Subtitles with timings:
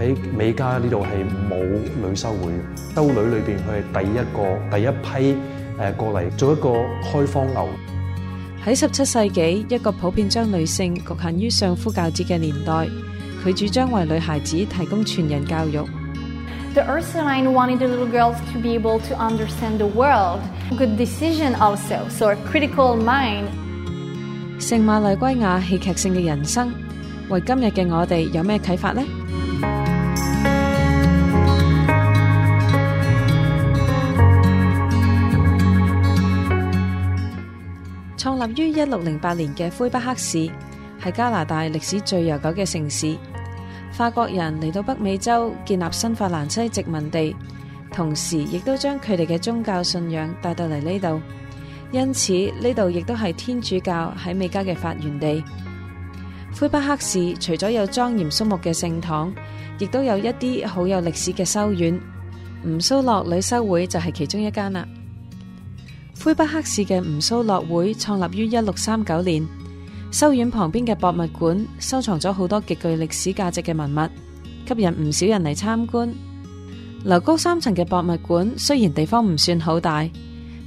[0.00, 1.08] 喺美加呢度係
[1.50, 1.60] 冇
[2.08, 5.38] 女修會嘅，修女裏邊佢係第一個、第一批
[5.78, 6.68] 誒過嚟做一個
[7.02, 7.68] 開荒牛。
[8.64, 12.88] 喺十七世紀一個普遍將女性局限於上夫教子嘅年代，
[13.44, 15.82] 佢主張為女孩子提供全人教育。
[16.72, 20.40] The Ursuline wanted the little girls to be able to understand the world,
[20.78, 23.48] good decision also, so a critical mind。
[24.60, 26.72] 聖瑪麗圭亞戲劇性嘅人生，
[27.28, 29.02] 為今日嘅我哋有咩启发呢？
[38.20, 43.16] 创立于一六零八年嘅魁北克市，系加拿大历史最悠久嘅城市。
[43.92, 47.34] 法国人嚟到北美洲建立新法兰西殖民地，
[47.90, 51.18] 同时亦都将佢哋嘅宗教信仰带到嚟呢度，
[51.92, 55.42] 因此呢度亦都系天主教喺美加嘅发源地。
[56.58, 59.32] 魁北克市除咗有庄严肃穆嘅圣堂，
[59.78, 61.98] 亦都有一啲好有历史嘅修院，
[62.66, 64.86] 吴苏洛女修会就系其中一间啦。
[66.22, 69.48] 魁北克市嘅吴苏乐会创立于一六三九年，
[70.10, 74.06] 修院旁边嘅博物馆收藏咗好多极具历史价值嘅文物，
[74.68, 76.14] 吸引唔少人嚟参观。
[77.04, 80.06] 楼高三层嘅博物馆虽然地方唔算好大，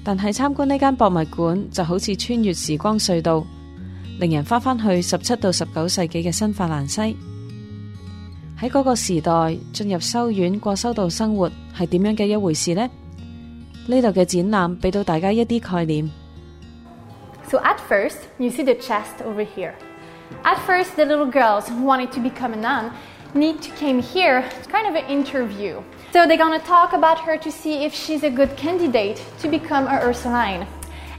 [0.04, 3.46] 但系参观呢间博物馆就好似穿越时光隧道，
[4.20, 7.00] 令人翻返去十七到十九世纪嘅新法兰西。
[8.60, 12.90] 喺嗰个时代，进入修院过修道生活系点样嘅一回事呢？
[13.86, 14.16] So at
[17.80, 19.76] first, you see the chest over here.
[20.46, 22.94] At first, the little girls who wanted to become a nun
[23.34, 24.50] need to came here.
[24.58, 25.84] It's kind of an interview.
[26.14, 29.86] So they're gonna talk about her to see if she's a good candidate to become
[29.88, 30.66] a Ursuline.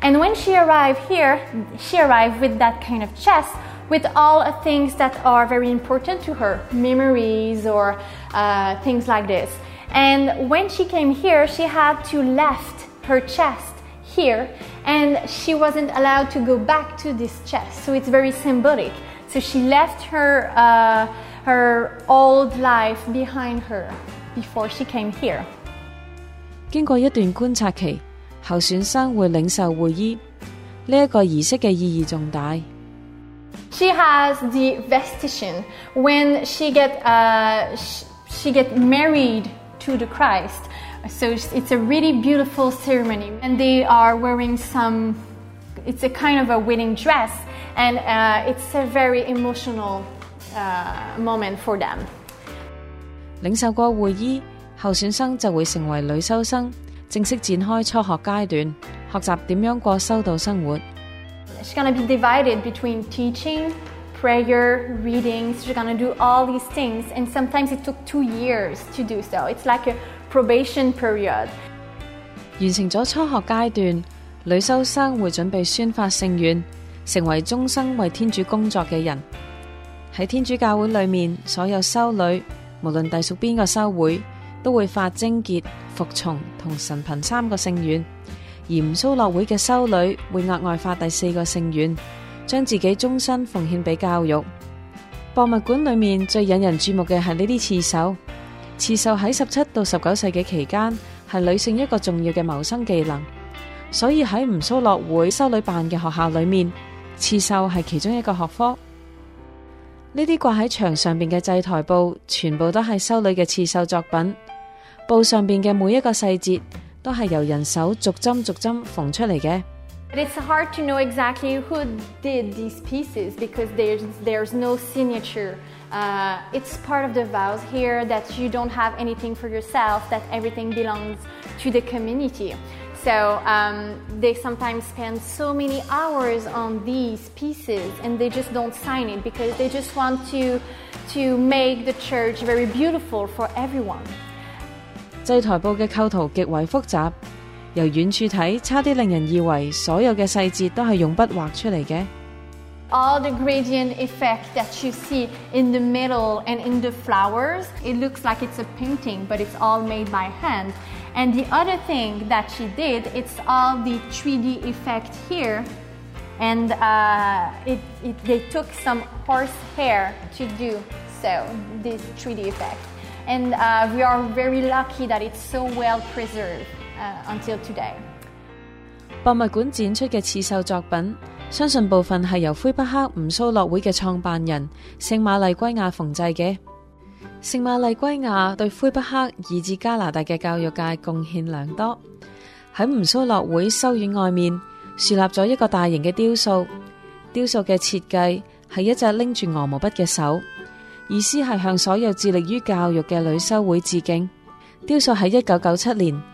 [0.01, 1.41] And when she arrived here,
[1.79, 3.55] she arrived with that kind of chest
[3.91, 8.01] with all things that are very important to her, memories or
[8.33, 9.55] uh, things like this.
[9.95, 14.49] And when she came here, she had to left her chest here
[14.85, 17.85] and she wasn't allowed to go back to this chest.
[17.85, 18.93] So it's very symbolic.
[19.29, 21.07] So she left her, uh,
[21.45, 23.89] her old life behind her
[24.35, 25.45] before she came here.
[26.73, 28.01] 經過一段觀察期，
[28.43, 30.19] 候選生會領受會衣，
[30.87, 32.57] 呢一個儀式嘅意義重大。
[33.71, 35.63] She has the vestition
[35.95, 39.45] when she get uh, she, she get married
[39.85, 40.69] to the Christ.
[41.09, 43.33] So it's a really beautiful ceremony.
[43.43, 45.15] And they are wearing some,
[45.87, 47.33] it's a kind of a wedding dress,
[47.77, 50.03] and uh, it's a very emotional
[50.57, 51.99] uh, moment for them.
[53.43, 53.61] It's
[61.75, 63.75] going gonna be divided between teaching
[64.25, 64.25] 完成
[72.89, 74.03] 咗初学阶段，
[74.45, 76.65] 女修生会准备宣发圣愿，
[77.05, 79.21] 成为终生为天主工作嘅人。
[80.17, 82.43] 喺天主教会里面，所有修女
[82.81, 84.19] 无论隶属边个修会，
[84.63, 85.63] 都会发贞洁、
[85.95, 88.03] 服从同神贫三个圣愿。
[88.69, 91.95] 唔修乐会嘅修女会额外发第四个圣愿。
[92.47, 94.43] 将自己终身奉献俾教育。
[95.35, 98.17] 博物馆里面最引人注目嘅系呢啲刺绣。
[98.77, 100.97] 刺绣喺十七到十九世纪期间
[101.31, 103.21] 系女性一个重要嘅谋生技能，
[103.91, 106.71] 所以喺吴苏洛会修女办嘅学校里面，
[107.17, 108.77] 刺绣系其中一个学科。
[110.13, 114.35] 呢啲挂喺墙上边嘅祭台布，全部都系修女嘅刺绣作品。
[115.09, 116.61] 布上边嘅每一个细节，
[117.03, 119.63] 都系由人手逐针逐针缝出嚟嘅。
[120.17, 125.59] It's hard to know exactly who did these pieces because there's, there's no signature.
[125.91, 130.23] Uh, it's part of the vows here that you don't have anything for yourself, that
[130.31, 131.19] everything belongs
[131.59, 132.55] to the community.
[133.03, 138.73] So um, they sometimes spend so many hours on these pieces and they just don't
[138.73, 140.61] sign it because they just want to,
[141.09, 144.05] to make the church very beautiful for everyone.
[147.77, 148.57] All the
[153.37, 158.43] gradient effect that you see in the middle and in the flowers, it looks like
[158.43, 160.73] it's a painting, but it's all made by hand.
[161.17, 165.65] And the other thing that she did, it's all the 3D effect here.
[166.39, 170.81] And uh, it, it, they took some horse hair to do
[171.21, 171.45] so,
[171.83, 172.79] this 3D effect.
[173.27, 176.67] And uh, we are very lucky that it's so well preserved.
[177.29, 177.93] until today，
[179.23, 181.15] 博物馆展出嘅刺绣作品，
[181.51, 184.69] 相信部分系由魁北克吴苏乐会嘅创办人
[184.99, 186.57] 圣玛丽圭亚缝制嘅。
[187.41, 191.99] 圣玛丽圭亚对魁北克以至加拿大嘅教育界贡献良多。
[192.75, 194.59] 喺吴苏乐会修院外面
[194.97, 196.67] 树立咗一个大型嘅雕塑，
[197.33, 198.43] 雕塑嘅设计
[198.75, 200.41] 系一只拎住鹅毛笔嘅手，
[201.09, 204.29] 意思系向所有致力于教育嘅女修会致敬。
[204.87, 206.34] 雕塑喺一九九七年。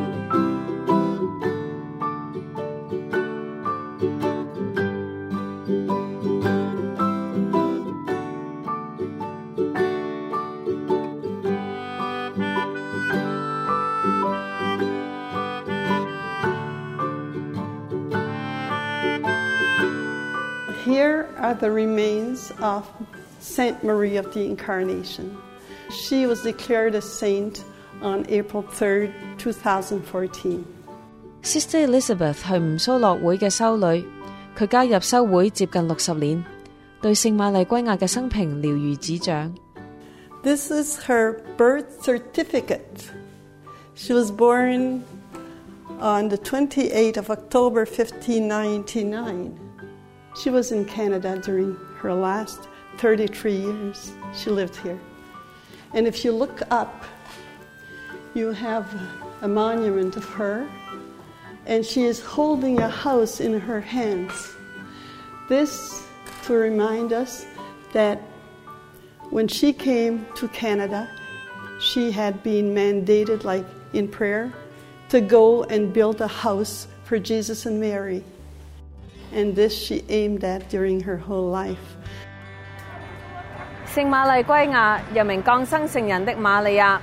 [21.51, 22.89] are the remains of
[23.41, 25.35] Saint Marie of the Incarnation.
[25.89, 27.63] She was declared a saint
[28.01, 30.65] on April 3, 2014.
[31.43, 34.05] Sister Elizabeth 係吳蘇樂會嘅修女，
[34.57, 36.41] 佢加入修會接近六十年，
[37.01, 39.53] 對聖瑪麗圭亞嘅生平了如指掌。
[40.43, 43.09] This is her birth certificate.
[43.95, 45.01] She was born
[45.99, 49.60] on the 28th of October 1599.
[50.33, 52.67] She was in Canada during her last
[52.97, 54.11] 33 years.
[54.33, 54.99] She lived here.
[55.93, 57.03] And if you look up,
[58.33, 58.87] you have
[59.41, 60.67] a monument of her,
[61.65, 64.53] and she is holding a house in her hands.
[65.49, 66.01] This
[66.43, 67.45] to remind us
[67.91, 68.19] that
[69.31, 71.09] when she came to Canada,
[71.81, 74.53] she had been mandated, like in prayer,
[75.09, 78.23] to go and build a house for Jesus and Mary.
[79.33, 79.57] and
[80.09, 81.97] aimed at during this she her whole life.
[83.85, 86.99] 圣玛丽圭亚，又名降生圣人的玛利亚，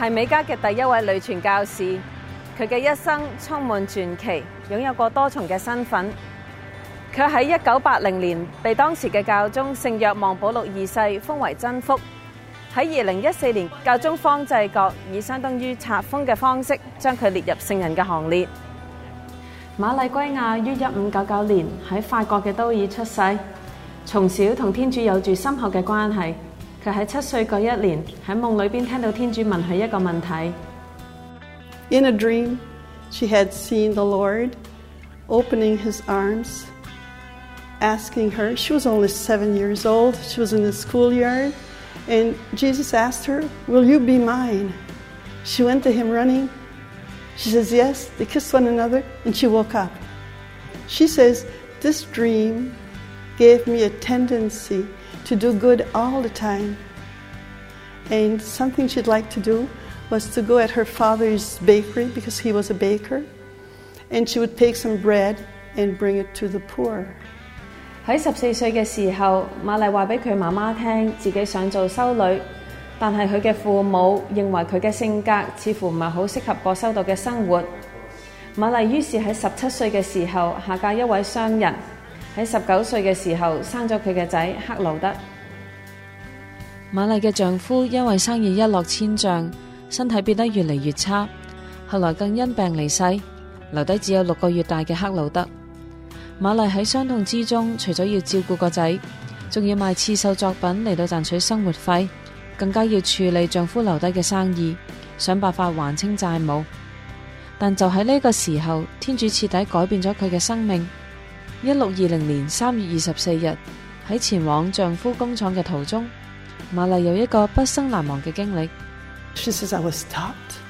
[0.00, 1.98] 系美加嘅第一位女传教士。
[2.58, 6.10] 佢嘅一生充满传奇，拥有过多重嘅身份。
[7.14, 11.92] 佢喺一九八零年被当时嘅教宗圣约望保禄二世封为真福。
[12.74, 18.48] 喺二零一四年，教宗方济各以相当于册封嘅方式，将佢列入圣人嘅行列。
[19.78, 23.20] 馬禮圭亞於一五九九年喺法國嘅都爾出世，
[24.06, 26.32] 從小同天主有住深厚嘅關係。
[26.82, 30.50] 佢喺七歲嗰一年喺夢裏邊聽到天主問佢一個問題。
[31.94, 32.56] In a dream,
[33.10, 34.52] she had seen the Lord
[35.28, 36.64] opening his arms,
[37.80, 38.56] asking her.
[38.56, 40.16] She was only seven years old.
[40.26, 41.52] She was in the schoolyard,
[42.08, 44.70] and Jesus asked her, "Will you be mine?"
[45.44, 46.48] She went to him running.
[47.36, 48.10] She says, Yes.
[48.18, 49.92] They kissed one another and she woke up.
[50.88, 51.46] She says,
[51.80, 52.74] This dream
[53.38, 54.86] gave me a tendency
[55.24, 56.76] to do good all the time.
[58.10, 59.68] And something she'd like to do
[60.10, 63.22] was to go at her father's bakery because he was a baker,
[64.10, 67.12] and she would take some bread and bring it to the poor.
[72.98, 77.62] 但系佢嘅父母认为佢嘅性格似乎唔系好适合过修道嘅生活。
[78.54, 81.74] 玛丽于是喺十七岁嘅时候下嫁一位商人，
[82.36, 85.12] 喺十九岁嘅时候生咗佢嘅仔克鲁德。
[86.90, 89.50] 玛丽嘅丈夫因为生意一落千丈，
[89.90, 91.28] 身体变得越嚟越差，
[91.86, 93.02] 后来更因病离世，
[93.72, 95.46] 留低只有六个月大嘅克鲁德。
[96.38, 98.98] 玛丽喺伤痛之中，除咗要照顾个仔，
[99.50, 102.08] 仲要卖刺绣作品嚟到赚取生活费。
[102.56, 104.76] 更加要处理丈夫留低嘅生意，
[105.18, 106.64] 想办法还清债务。
[107.58, 110.86] 但就喺呢个时候，天主彻底改变咗佢嘅生命。
[111.62, 113.56] 一六二零年三月二十四日，
[114.08, 116.06] 喺前往丈夫工厂嘅途中，
[116.70, 118.68] 玛丽有一个不生难忘嘅经历。
[119.34, 120.60] She says I was stopped,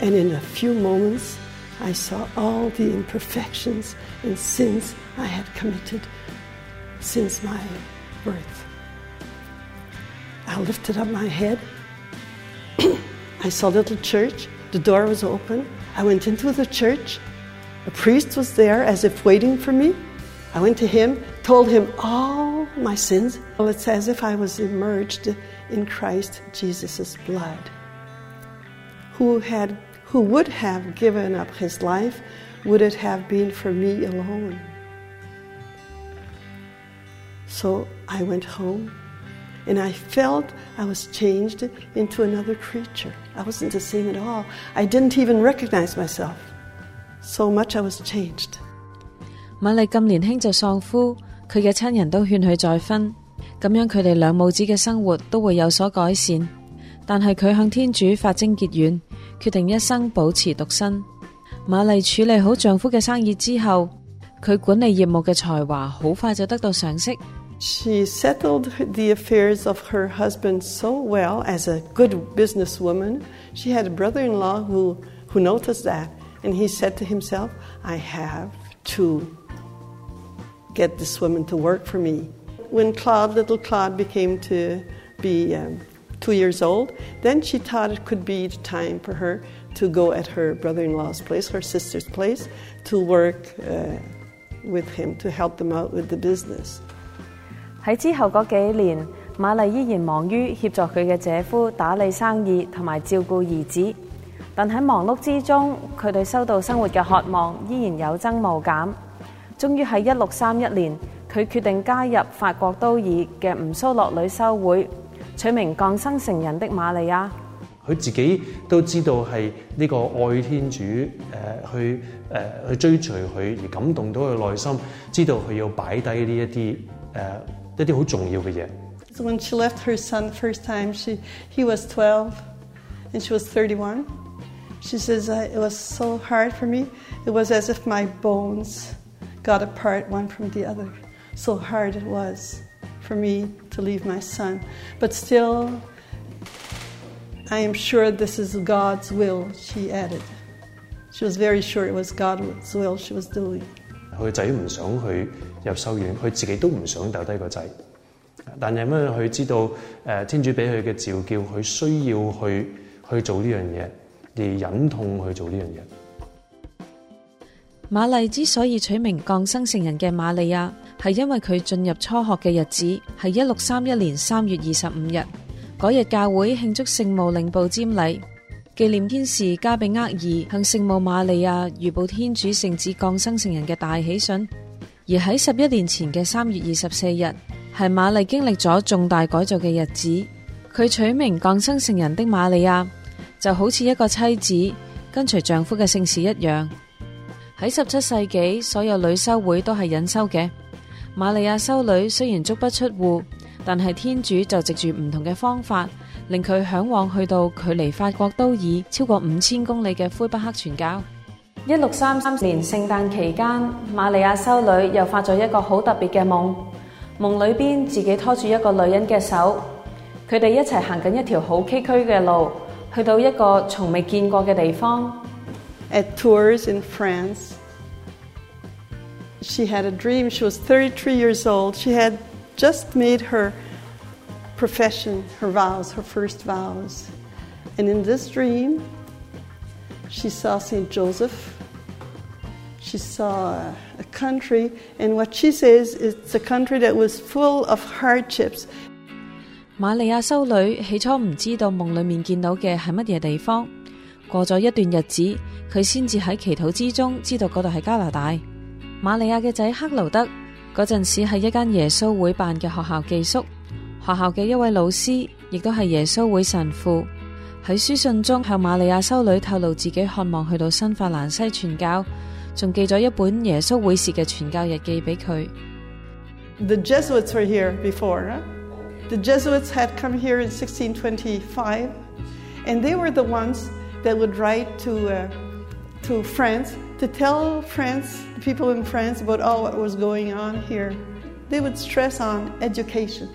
[0.00, 1.34] and in a few moments
[1.82, 3.92] I saw all the imperfections
[4.24, 6.00] and sins I had committed
[7.00, 7.58] since my
[8.24, 8.64] birth.
[10.46, 11.58] I lifted up my head.
[13.42, 14.46] I saw little church.
[14.72, 15.66] The door was open.
[15.96, 17.18] I went into the church.
[17.86, 19.94] A priest was there as if waiting for me.
[20.54, 23.38] I went to him, told him all my sins.
[23.58, 25.28] Well, it's as if I was immersed
[25.70, 27.58] in Christ Jesus' blood.
[29.14, 32.20] Who had who would have given up his life,
[32.64, 34.60] would it have been for me alone?
[37.46, 38.92] So I went home
[39.68, 40.44] and i felt
[40.78, 44.44] i was changed into another creature i wasn't the same at all
[44.74, 46.36] i didn't even recognize myself
[47.20, 48.58] so much i was changed
[49.60, 51.16] 玛丽咁年轻就丧夫
[51.48, 53.14] 佢嘅亲人都劝佢再婚
[53.60, 56.46] 咁样佢哋两母子嘅生活都会有所改善
[57.06, 59.00] 但系佢向天主发精结怨
[59.40, 61.02] 决定一生保持独身
[61.66, 63.88] 玛丽处理好丈夫嘅生意之后
[64.42, 67.16] 佢管理业务嘅才华好快就得到赏识
[67.64, 73.24] She settled the affairs of her husband so well as a good businesswoman.
[73.54, 76.10] She had a brother in law who, who noticed that,
[76.42, 77.50] and he said to himself,
[77.82, 78.52] I have
[78.96, 79.34] to
[80.74, 82.28] get this woman to work for me.
[82.68, 84.84] When Claude, little Claude, became to
[85.22, 85.80] be um,
[86.20, 86.92] two years old,
[87.22, 89.42] then she thought it could be the time for her
[89.76, 92.46] to go at her brother in law's place, her sister's place,
[92.84, 93.96] to work uh,
[94.64, 96.82] with him, to help them out with the business.
[97.84, 99.06] 喺之後嗰幾年，
[99.38, 103.94] 瑪麗依然忙於協助佢嘅姐夫打理生意同埋照顧兒子，
[104.54, 108.88] 但喺忙碌之中，佢对收到生活嘅渴望依然有增無減。
[109.58, 110.96] 終於喺一六三一年，
[111.30, 113.02] 佢決定加入法國都爾
[113.38, 114.88] 嘅吳蘇洛女修會，
[115.36, 117.28] 取名降生成人的瑪利亞。
[117.86, 122.00] 佢自己都知道係呢個愛天主，去
[122.70, 124.78] 去追隨佢而感動到佢內心，
[125.12, 126.76] 知道佢要擺低呢一啲
[127.76, 131.18] when she left her son first time, she
[131.50, 132.40] he was 12
[133.12, 134.06] and she was 31.
[134.80, 136.88] She says it was so hard for me.
[137.26, 138.94] It was as if my bones
[139.42, 140.92] got apart one from the other.
[141.34, 142.62] So hard it was
[143.00, 144.60] for me to leave my son.
[145.00, 145.80] But still
[147.50, 150.22] I am sure this is God's will, she added.
[151.12, 153.62] She was very sure it was God's will she was doing.
[154.18, 155.28] 佢仔唔想去
[155.64, 157.62] 入修院，佢自己都唔想掉低个仔。
[158.58, 159.68] 但系因为佢知道，
[160.04, 162.72] 诶天主俾佢嘅召叫，佢需要去
[163.10, 163.88] 去做呢样嘢，
[164.36, 166.84] 而忍痛去做呢样嘢。
[167.90, 172.86] 玛丽之所以取名降生成人嘅玛利亚，系因为佢进入初学嘅日子
[173.22, 175.18] 系一六三一年三月二十五日，
[175.78, 178.20] 嗰日教会庆祝圣母领布占礼。
[178.76, 180.10] 纪念天使加比厄尔
[180.50, 184.34] 向圣母玛利亚预报天主圣子降生成人嘅大喜讯，
[185.06, 187.32] 而喺十一年前嘅三月二十四日，
[187.78, 190.24] 系玛利经历咗重大改造嘅日子。
[190.74, 192.84] 佢取名降生成人的玛利亚，
[193.38, 194.74] 就好似一个妻子
[195.12, 196.68] 跟随丈夫嘅姓氏一样。
[197.60, 200.50] 喺十七世纪，所有女修会都系隐修嘅，
[201.14, 203.22] 玛利亚修女虽然足不出户，
[203.64, 205.88] 但系天主就藉住唔同嘅方法。
[206.28, 211.02] 令佢向往去到距离法国都已超过五千公里嘅魁北克传教。
[211.66, 213.46] 一六三三年圣诞期间，
[213.94, 216.54] 玛利亚修女又发咗一个好特别嘅梦，
[217.18, 219.60] 梦里边自己拖住一个女人嘅手，
[220.30, 222.50] 佢哋一齐行紧一条好崎岖嘅路，
[222.94, 225.20] 去到一个从未见过嘅地方。
[225.92, 227.52] At Tours in France,
[229.42, 230.28] she had a dream.
[230.30, 231.74] She was thirty-three years old.
[231.76, 232.14] She had
[232.56, 233.52] just made her
[234.56, 237.08] profession, her vows, her first vows.
[237.78, 238.82] And in this dream,
[240.08, 240.88] she saw St.
[240.90, 241.54] Joseph.
[242.80, 243.56] She saw
[243.98, 248.66] a country, and what she says is it's a country that was full of hardships.
[249.78, 253.66] 瑪利亞修女起初唔知道夢裡面見到嘅係乜嘢地方，
[254.28, 255.36] 過咗一段日子，
[255.72, 258.38] 佢先至喺祈禱之中知道嗰度係加拿大。
[259.02, 260.24] 瑪利亞嘅仔克勞德
[260.76, 263.44] 嗰陣時喺一間耶穌會辦嘅學校寄宿。
[264.04, 267.02] 学校嘅一位老师，亦都系耶稣会神父，
[267.66, 272.04] 喺书信中向玛利亚修女透露自己渴望去到新法兰西传教，
[272.54, 275.48] 仲寄咗一本耶稣会士嘅传教日记俾佢。
[276.66, 278.30] The Jesuits were here before.
[279.08, 281.88] The Jesuits had come here in 1625,
[282.66, 283.70] and they were the ones
[284.04, 285.28] that would write to uh,
[286.02, 290.58] to France to tell France, the people in France, about all what was going on
[290.68, 290.92] here.
[291.48, 293.28] They would stress on education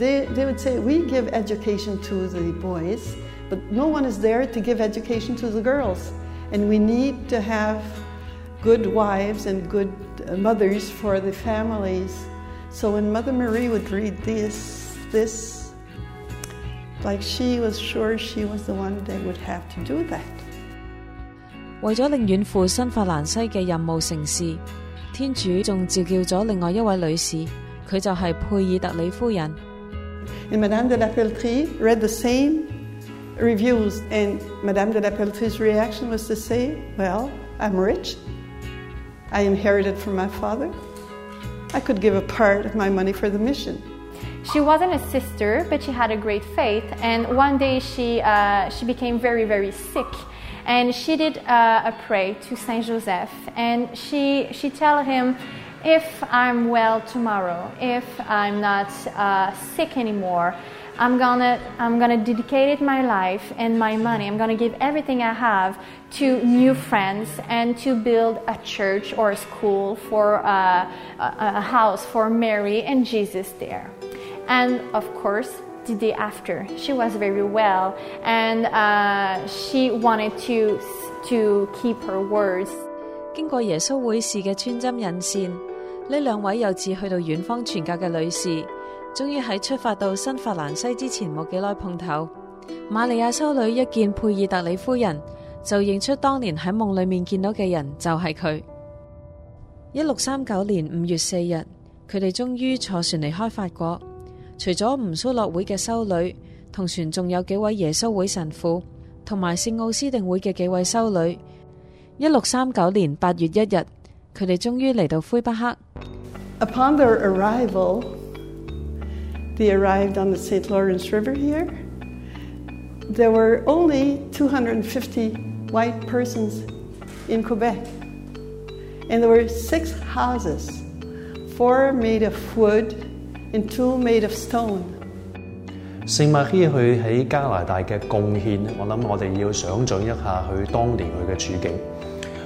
[0.00, 3.14] they, they would say, We give education to the boys,
[3.50, 6.10] but no one is there to give education to the girls.
[6.52, 7.82] And we need to have
[8.62, 9.92] good wives and good
[10.26, 12.16] uh, mothers for the families.
[12.70, 15.70] So when Mother Marie would read this, this,
[17.04, 20.24] like she was sure she was the one that would have to do that.
[30.50, 32.66] And Madame de la Peltrie read the same
[33.36, 38.16] reviews, and Madame de la Peltrie's reaction was to say, Well, I'm rich.
[39.32, 40.72] I inherited from my father.
[41.72, 43.80] I could give a part of my money for the mission.
[44.52, 46.84] She wasn't a sister, but she had a great faith.
[47.02, 50.06] And one day she, uh, she became very, very sick.
[50.66, 53.30] And she did uh, a pray to Saint Joseph.
[53.56, 55.36] And she, she tell him,
[55.84, 60.54] if I'm well tomorrow, if I'm not uh, sick anymore,
[60.98, 64.26] I'm gonna, I'm gonna dedicate my life and my money.
[64.26, 65.78] I'm gonna give everything I have
[66.18, 71.60] to new friends and to build a church or a school for uh, a, a
[71.60, 73.90] house for Mary and Jesus there.
[74.48, 75.50] And of course,
[75.86, 80.78] the day after, she was very well and uh, she wanted to
[81.28, 82.70] to keep her words.
[83.34, 85.69] 經過耶穌會士嘅穿針引線。
[86.10, 88.64] 呢两位有志去到远方传教嘅女士，
[89.14, 92.28] 终于喺出发到新法兰西之前冇几耐碰头。
[92.90, 95.18] 玛利亚修女一见佩尔特里夫人，
[95.62, 98.60] 就认出当年喺梦里面见到嘅人就系佢。
[99.92, 101.54] 一六三九年五月四日，
[102.10, 104.00] 佢哋终于坐船离开法国。
[104.58, 106.34] 除咗吴苏洛会嘅修女，
[106.72, 108.82] 同船仲有几位耶稣会神父，
[109.24, 111.38] 同埋圣奥斯定会嘅几位修女。
[112.18, 113.86] 一六三九年八月一日。
[116.60, 118.16] Upon their arrival,
[119.56, 120.70] they arrived on the St.
[120.70, 121.66] Lawrence River here.
[123.10, 125.30] There were only 250
[125.74, 126.62] white persons
[127.28, 127.76] in Quebec.
[129.10, 130.82] And there were six houses,
[131.56, 132.92] four made of wood
[133.52, 134.86] and two made of stone.
[136.06, 140.16] 聖馬希佢喺加拿大嘅貢獻，我諗我哋要想像一下
[140.50, 142.09] 佢當年佢嘅處境。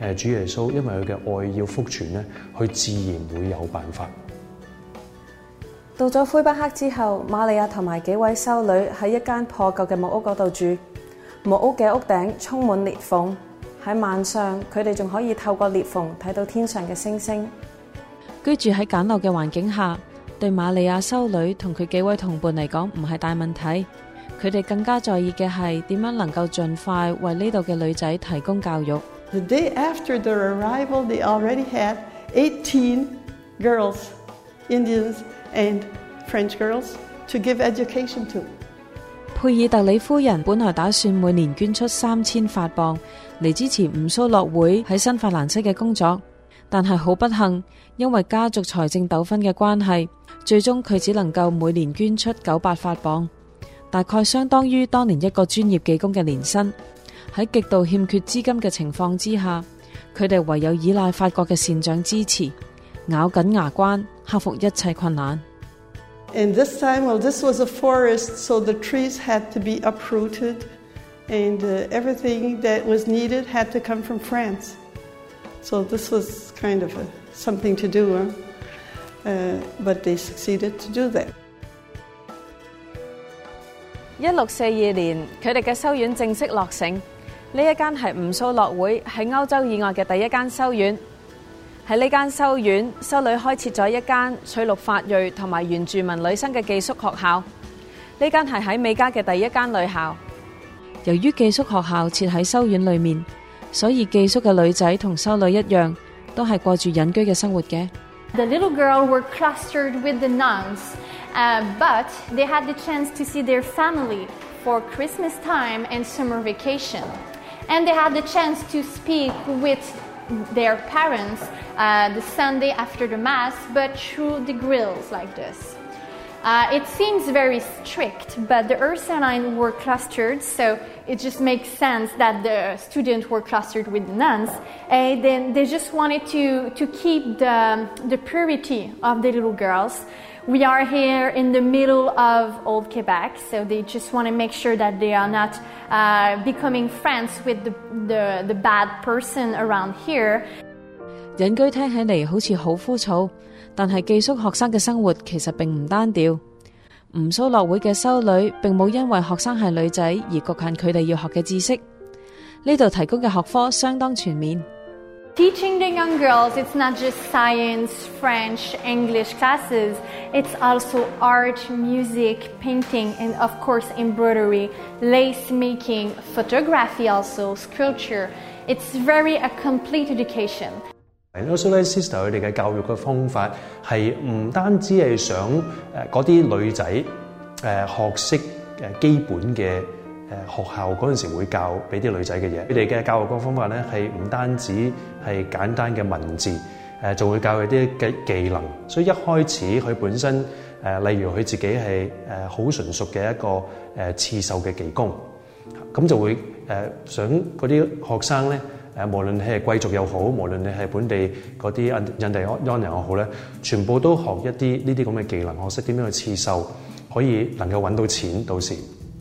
[0.00, 2.24] 诶，主耶稣，因为佢嘅爱要复存咧，
[2.56, 4.08] 佢自然会有办法。
[5.96, 10.76] 到咗灰巴克之后，玛利亚同埋几位修女喺一间破旧嘅木屋嗰度住。
[11.44, 13.36] 木屋嘅屋顶充满裂缝，
[13.84, 17.48] 喺晚上佢哋仲可以透过裂缝睇到天上嘅星星。
[18.42, 19.96] 居住喺简陋嘅环境下，
[20.40, 23.60] 对玛利亚修女同佢几位同伴嚟讲唔系大问题。
[24.42, 28.98] 佢哋更加在意嘅系点样能够尽快为呢度嘅女仔提供教育。
[29.34, 31.96] the day after their arrival they already had
[32.34, 33.06] eighteen
[33.60, 34.10] girls
[34.68, 35.16] indians
[35.54, 35.82] and
[36.30, 36.94] french girls
[37.26, 38.40] to give education to
[39.34, 42.98] 佩尔特里夫人本来打算每年捐出三千法镑
[43.42, 46.20] 嚟支持吴苏乐会喺新法兰西嘅工作
[46.70, 47.62] 但系好不幸
[47.96, 50.08] 因为家族财政纠纷嘅关系
[50.46, 53.28] 最终佢只能够每年捐出九百法镑
[53.90, 56.72] 大概相当于当年一个专业技工嘅年薪
[57.34, 59.62] 喺极度欠缺资金嘅情况之下，
[60.16, 62.50] 佢哋唯有依赖法国嘅善长支持，
[63.08, 65.38] 咬紧牙关克服一切困难。
[66.32, 70.64] And this time, well, this was a forest, so the trees had to be uprooted,
[71.28, 71.58] and
[71.92, 74.74] everything that was needed had to come from France.
[75.62, 76.92] So this was kind of
[77.32, 78.32] something to do,
[79.24, 81.26] but they succeeded to do that.
[84.20, 87.00] 一六四二年，佢哋嘅修院正式落成。
[87.56, 90.98] 呢一间系吴苏乐会喺欧洲以外嘅第一间修院，
[91.88, 97.36] 喺呢间修院，修女开设咗一间翠绿法裔同埋原住民女生嘅寄宿学校。
[98.18, 100.16] 呢间系喺美加嘅第一间女校。
[101.04, 103.24] 由于寄宿学校设喺修院里面，
[103.70, 105.94] 所以寄宿嘅女仔同修女一样，
[106.34, 107.88] 都系过住隐居嘅生活嘅。
[108.32, 110.80] The little g i r l were clustered with the nuns,
[111.78, 114.26] but they had the chance to see their family
[114.64, 117.02] for Christmas time and summer vacation.
[117.68, 120.00] and they had the chance to speak with
[120.54, 121.42] their parents
[121.76, 125.76] uh, the Sunday after the Mass, but through the grills like this.
[126.42, 132.12] Uh, it seems very strict, but the Ursulines were clustered, so it just makes sense
[132.18, 134.50] that the students were clustered with the nuns.
[134.90, 140.04] And then they just wanted to, to keep the, the purity of the little girls.
[140.46, 144.52] We are here in the middle of old Quebec, so they just want to make
[144.52, 147.72] sure that they are not 啊 becoming friends with the
[148.46, 150.40] the bad person around here
[151.38, 153.28] 隐居听起嚟好似好枯燥
[153.74, 156.38] 但系寄宿学生嘅生活其实并唔单调
[157.12, 161.78] 吴苏乐会嘅修女并冇因为学生系女仔而局限佢哋要学嘅知识
[162.62, 164.62] 呢度提供嘅学科相当全面
[165.36, 169.96] Teaching the young girls, it's not just science, French, English classes,
[170.32, 174.70] it's also art, music, painting, and of course, embroidery,
[175.02, 178.30] lace making, photography, also sculpture.
[178.68, 180.72] It's very a complete education.
[181.34, 181.68] Also
[190.48, 194.92] 學校嗰陣時會教俾啲女仔嘅嘢，佢哋嘅教育嗰方法咧係唔單止
[195.26, 196.50] 係簡單嘅文字，
[197.02, 198.62] 誒仲會教佢啲嘅技能。
[198.88, 200.44] 所以一開始佢本身
[200.84, 202.10] 誒，例如佢自己係
[202.48, 203.62] 誒好純熟嘅一個誒
[204.14, 205.12] 刺繡嘅技工，
[205.92, 206.38] 咁就會誒
[207.06, 208.60] 想嗰啲學生咧，
[208.96, 211.16] 誒無論你係貴族又好，無論你係本地
[211.58, 213.26] 嗰啲印印第安人又好咧，
[213.62, 216.64] 全部都學一啲呢啲咁嘅技能，學識點樣去刺繡，
[217.12, 218.74] 可以能夠揾到錢到時。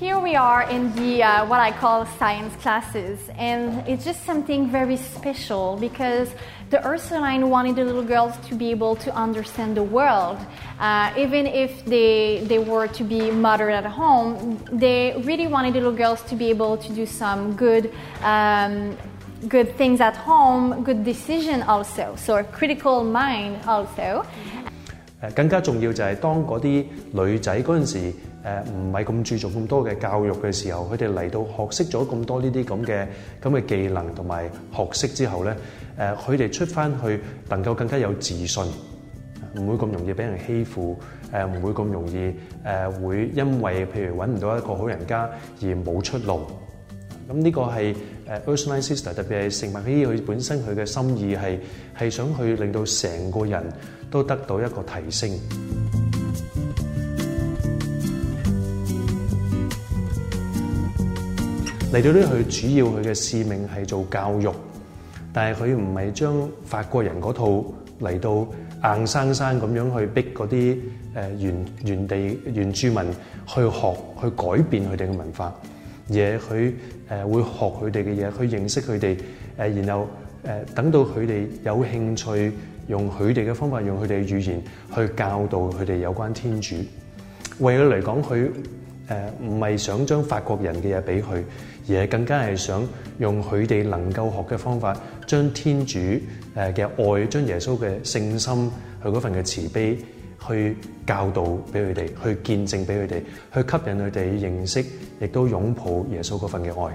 [0.00, 4.68] Here we are in the uh, what I call science classes, and it's just something
[4.68, 6.28] very special because
[6.70, 10.38] the Ursuline wanted the little girls to be able to understand the world.
[10.80, 15.78] Uh, even if they, they were to be mothered at home, they really wanted the
[15.78, 17.92] little girls to be able to do some good
[18.24, 18.96] um,
[19.46, 22.16] good things at home, good decision also.
[22.16, 24.26] So a critical mind also.
[25.22, 25.30] Uh,
[28.44, 33.06] 誒唔係咁注重咁多嘅教育嘅時候，佢哋嚟到學識咗咁多呢啲咁嘅
[33.42, 35.56] 咁嘅技能同埋學識之後咧，
[35.98, 38.62] 誒佢哋出翻去能夠更加有自信，
[39.58, 40.94] 唔會咁容易俾人欺負，
[41.32, 42.34] 誒唔會咁容易
[42.66, 45.20] 誒會因為譬如揾唔到一個好人家
[45.62, 46.42] 而冇出路。
[47.30, 47.96] 咁呢個係
[48.28, 49.86] 誒 Earthline Sister 特別係成物。
[49.86, 51.58] 希佢本身佢嘅心意係
[51.98, 53.64] 係想去令到成個人
[54.10, 55.30] 都得到一個提升。
[61.94, 64.50] 嚟到呢，佢主要佢嘅使命係做教育，
[65.32, 67.46] 但系佢唔係將法國人嗰套
[68.00, 68.44] 嚟到
[68.96, 70.78] 硬生生咁樣去逼嗰啲誒
[71.38, 72.16] 原原地
[72.52, 73.00] 原住民
[73.46, 75.54] 去學去改變佢哋嘅文化，
[76.08, 76.72] 而係佢
[77.10, 79.16] 誒會學佢哋嘅嘢，去認識佢哋
[79.56, 80.08] 誒，然後
[80.44, 82.52] 誒等到佢哋有興趣，
[82.88, 84.62] 用佢哋嘅方法，用佢哋嘅語言
[84.96, 86.74] 去教導佢哋有關天主。
[87.60, 88.48] 為佢嚟講，佢。
[89.08, 91.42] 誒唔係想將法國人嘅嘢俾佢，
[91.88, 92.82] 而係更加係想
[93.18, 96.20] 用佢哋能夠學嘅方法，將天主誒
[96.56, 96.88] 嘅
[97.20, 99.98] 愛，將耶穌嘅聖心，佢嗰份嘅慈悲，
[100.48, 103.20] 去教導俾佢哋，去見證俾佢哋，
[103.52, 104.84] 去吸引佢哋認識，
[105.20, 106.92] 亦都擁抱耶穌嗰份嘅愛。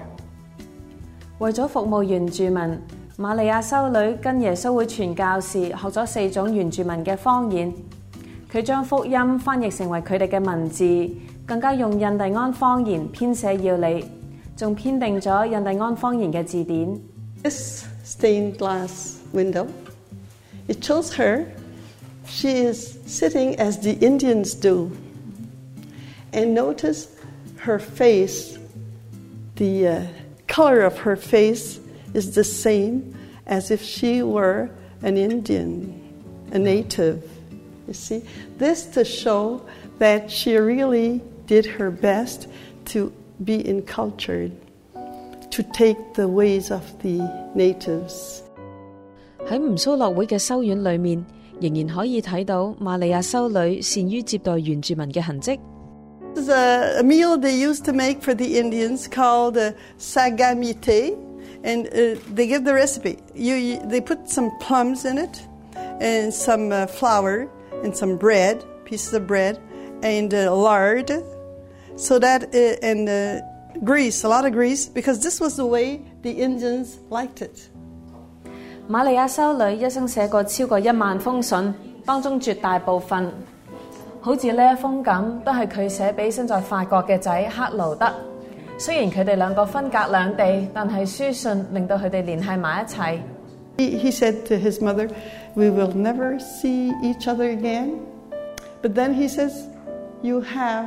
[1.38, 2.78] 為咗服務原住民，
[3.16, 7.72] 瑪利亞修女跟耶穌會傳教士學咗四種原住民嘅方言，
[8.52, 10.84] 佢將福音翻譯成為佢哋嘅文字。
[11.50, 14.04] 更加用印第安方言编写要理，
[14.56, 16.96] 仲编定咗印第安方言嘅字典。
[17.42, 19.66] This stained glass window,
[20.68, 21.44] it shows her
[22.24, 24.92] she is sitting as the Indians do,
[26.32, 27.08] and notice
[27.64, 28.56] her face.
[29.56, 30.00] The uh,
[30.46, 31.80] color of her face
[32.14, 33.14] is the same
[33.46, 34.70] as if she were
[35.02, 35.98] an Indian,
[36.52, 37.24] a native.
[37.88, 38.22] You see,
[38.56, 39.62] this to show
[39.98, 42.46] that she really did her best
[42.92, 43.12] to
[43.48, 44.52] be encultured,
[45.54, 47.16] to take the ways of the
[47.62, 48.16] natives.
[49.48, 51.24] 喺吳蘇樂會嘅修院裏面，
[51.60, 55.58] 仍然可以睇到瑪利亞修女善於接待原住民嘅痕跡。
[56.34, 61.16] This is a, a meal they used to make for the Indians called uh, sagamite,
[61.64, 63.18] and uh, they give the recipe.
[63.34, 65.42] You, you, they put some plums in it,
[66.00, 67.48] and some uh, flour,
[67.82, 69.58] and some bread, pieces of bread,
[70.04, 71.10] and lard.
[72.00, 73.40] So that, uh, and uh,
[73.84, 77.68] grease, a lot of grease, because this was the way the Indians liked it.
[78.88, 81.74] 瑪利亞修女一生寫過超過一萬封信，
[82.06, 83.30] 當中絕大部分
[84.22, 88.08] 好似呢一封咁，都係佢寫俾身在法國嘅仔克勞德。
[88.78, 93.18] 雖然佢哋兩個分隔兩地，但係書信令到佢哋聯繫埋一齊。
[93.76, 95.10] He, he said to his mother,
[95.54, 97.96] "We will never see each other again."
[98.80, 99.52] But then he says,
[100.22, 100.86] "You have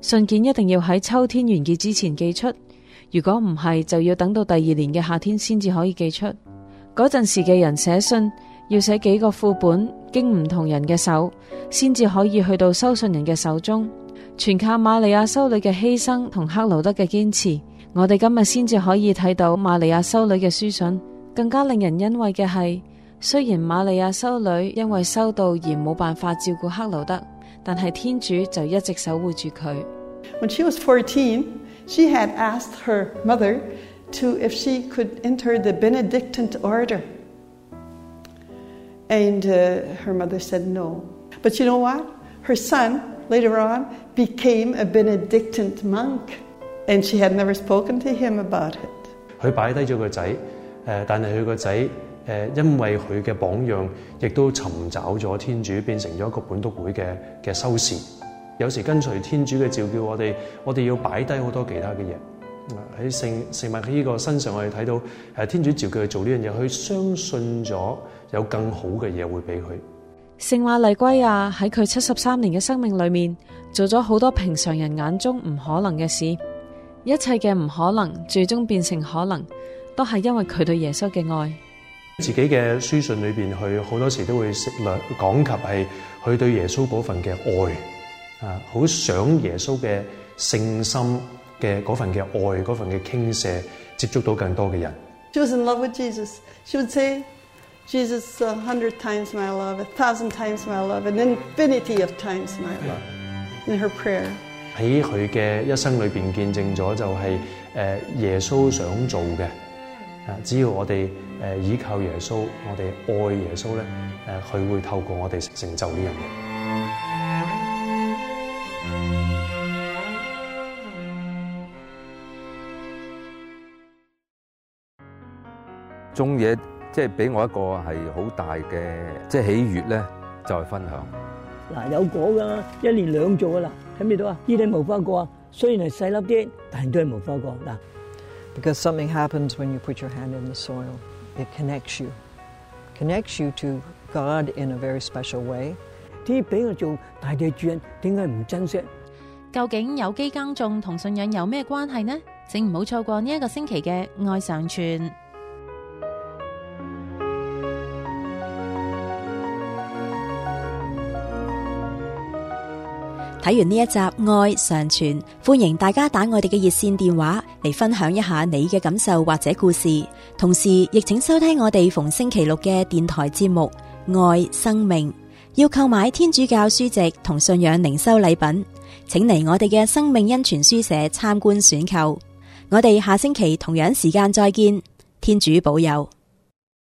[0.00, 2.52] 信件一定要喺秋天完结之前寄出，
[3.10, 6.26] 如果唔系，就要等到第二年嘅夏天先至可以寄出。
[6.94, 8.30] 嗰阵时嘅人写信
[8.68, 11.30] 要写几个副本，经唔同人嘅手，
[11.70, 13.88] 先至可以去到收信人嘅手中。
[14.36, 17.60] 全靠玛利亚修女嘅牺牲同克劳德嘅坚持，
[17.92, 21.00] 我哋今日先至可以睇到玛利亚修女嘅书信。
[21.34, 22.82] 更加令人欣慰嘅系，
[23.20, 27.16] 虽然玛利亚修女因为修道而冇办法照顾克劳德。
[30.40, 31.46] When she was fourteen,
[31.86, 33.60] she had asked her mother
[34.12, 37.04] to if she could enter the Benedictine order,
[39.10, 41.04] and uh, her mother said no.
[41.42, 42.08] But you know what?
[42.40, 46.38] Her son later on became a Benedictine monk,
[46.88, 48.88] and she had never spoken to him about it.
[49.42, 50.36] 佢擺低咗個仔，誒，
[51.06, 51.86] 但係佢個仔。
[52.28, 53.88] 誒，因為佢嘅榜樣，
[54.20, 57.94] 亦都尋找咗天主，變成咗一個本督會嘅嘅修士。
[58.58, 62.14] 有時跟隨天主嘅召叫，我哋我哋要擺低好多其他嘅嘢。
[63.00, 65.00] 喺聖聖物喺呢個身上，我哋睇到
[65.42, 67.96] 誒天主召叫佢做呢樣嘢，佢相信咗
[68.32, 69.64] 有更好嘅嘢會俾佢。
[70.38, 73.34] 聖瑪麗歸亞喺佢七十三年嘅生命裏面
[73.72, 76.26] 做咗好多平常人眼中唔可能嘅事，
[77.04, 79.42] 一切嘅唔可能最終變成可能，
[79.96, 81.58] 都係因為佢對耶穌嘅愛。
[82.18, 84.86] 自己嘅书信里边，佢好多时都会识略
[85.20, 85.86] 讲及系
[86.24, 90.02] 佢对耶稣嗰份嘅爱啊，好想耶稣嘅
[90.36, 91.20] 圣心
[91.60, 93.60] 嘅嗰份嘅爱，嗰份嘅倾泻，
[93.96, 94.92] 接触到更多嘅人。
[95.32, 96.38] She was in love with Jesus.
[96.64, 97.22] She would say,
[97.86, 102.54] "Jesus, a hundred times my love, a thousand times my love, an infinity of times
[102.58, 104.26] my love." In her prayer.
[104.76, 107.38] 喺佢嘅一生里边见证咗，就系
[107.74, 109.44] 诶耶稣想做嘅
[110.26, 111.08] 啊，只要我哋。
[111.40, 112.34] 誒依靠耶穌，
[112.66, 112.88] 我哋
[113.28, 113.84] 愛耶穌咧，
[114.28, 116.22] 誒佢會透過我哋成就呢樣嘢。
[126.12, 126.58] 中嘢
[126.90, 128.96] 即係俾我一個係好大嘅
[129.28, 130.02] 即係喜悦咧，
[130.44, 131.06] 就係分享。
[131.76, 133.70] 嗱，有果噶，一年兩做噶啦，
[134.00, 134.36] 睇唔睇到啊？
[134.48, 137.76] 依啲冇花果啊，雖然係細粒啲，但係都係冇花果嗱。
[138.60, 140.98] Because something happens when you put your hand in the soil.
[141.56, 142.10] connects you
[142.98, 143.80] connects you to
[144.12, 145.76] god in a very special way
[146.24, 148.80] 啲俾我做大嘅主人点解唔珍惜
[149.50, 152.14] 究竟有机耕种同信仰有咩关系呢
[152.46, 155.10] 请唔好错过呢一个星期嘅爱上传
[163.48, 170.06] 睇完呢一集《爱常存》，欢迎大家打我哋嘅热线电话嚟分享一下你嘅感受或者故事。
[170.36, 173.70] 同时，亦请收听我哋逢星期六嘅电台节目
[174.30, 175.10] 《爱生命》。
[175.54, 178.62] 要购买天主教书籍同信仰灵修礼品，
[179.06, 182.18] 请嚟我哋嘅生命恩泉书社参观选购。
[182.68, 184.82] 我哋下星期同样时间再见。
[185.22, 186.06] 天主保佑。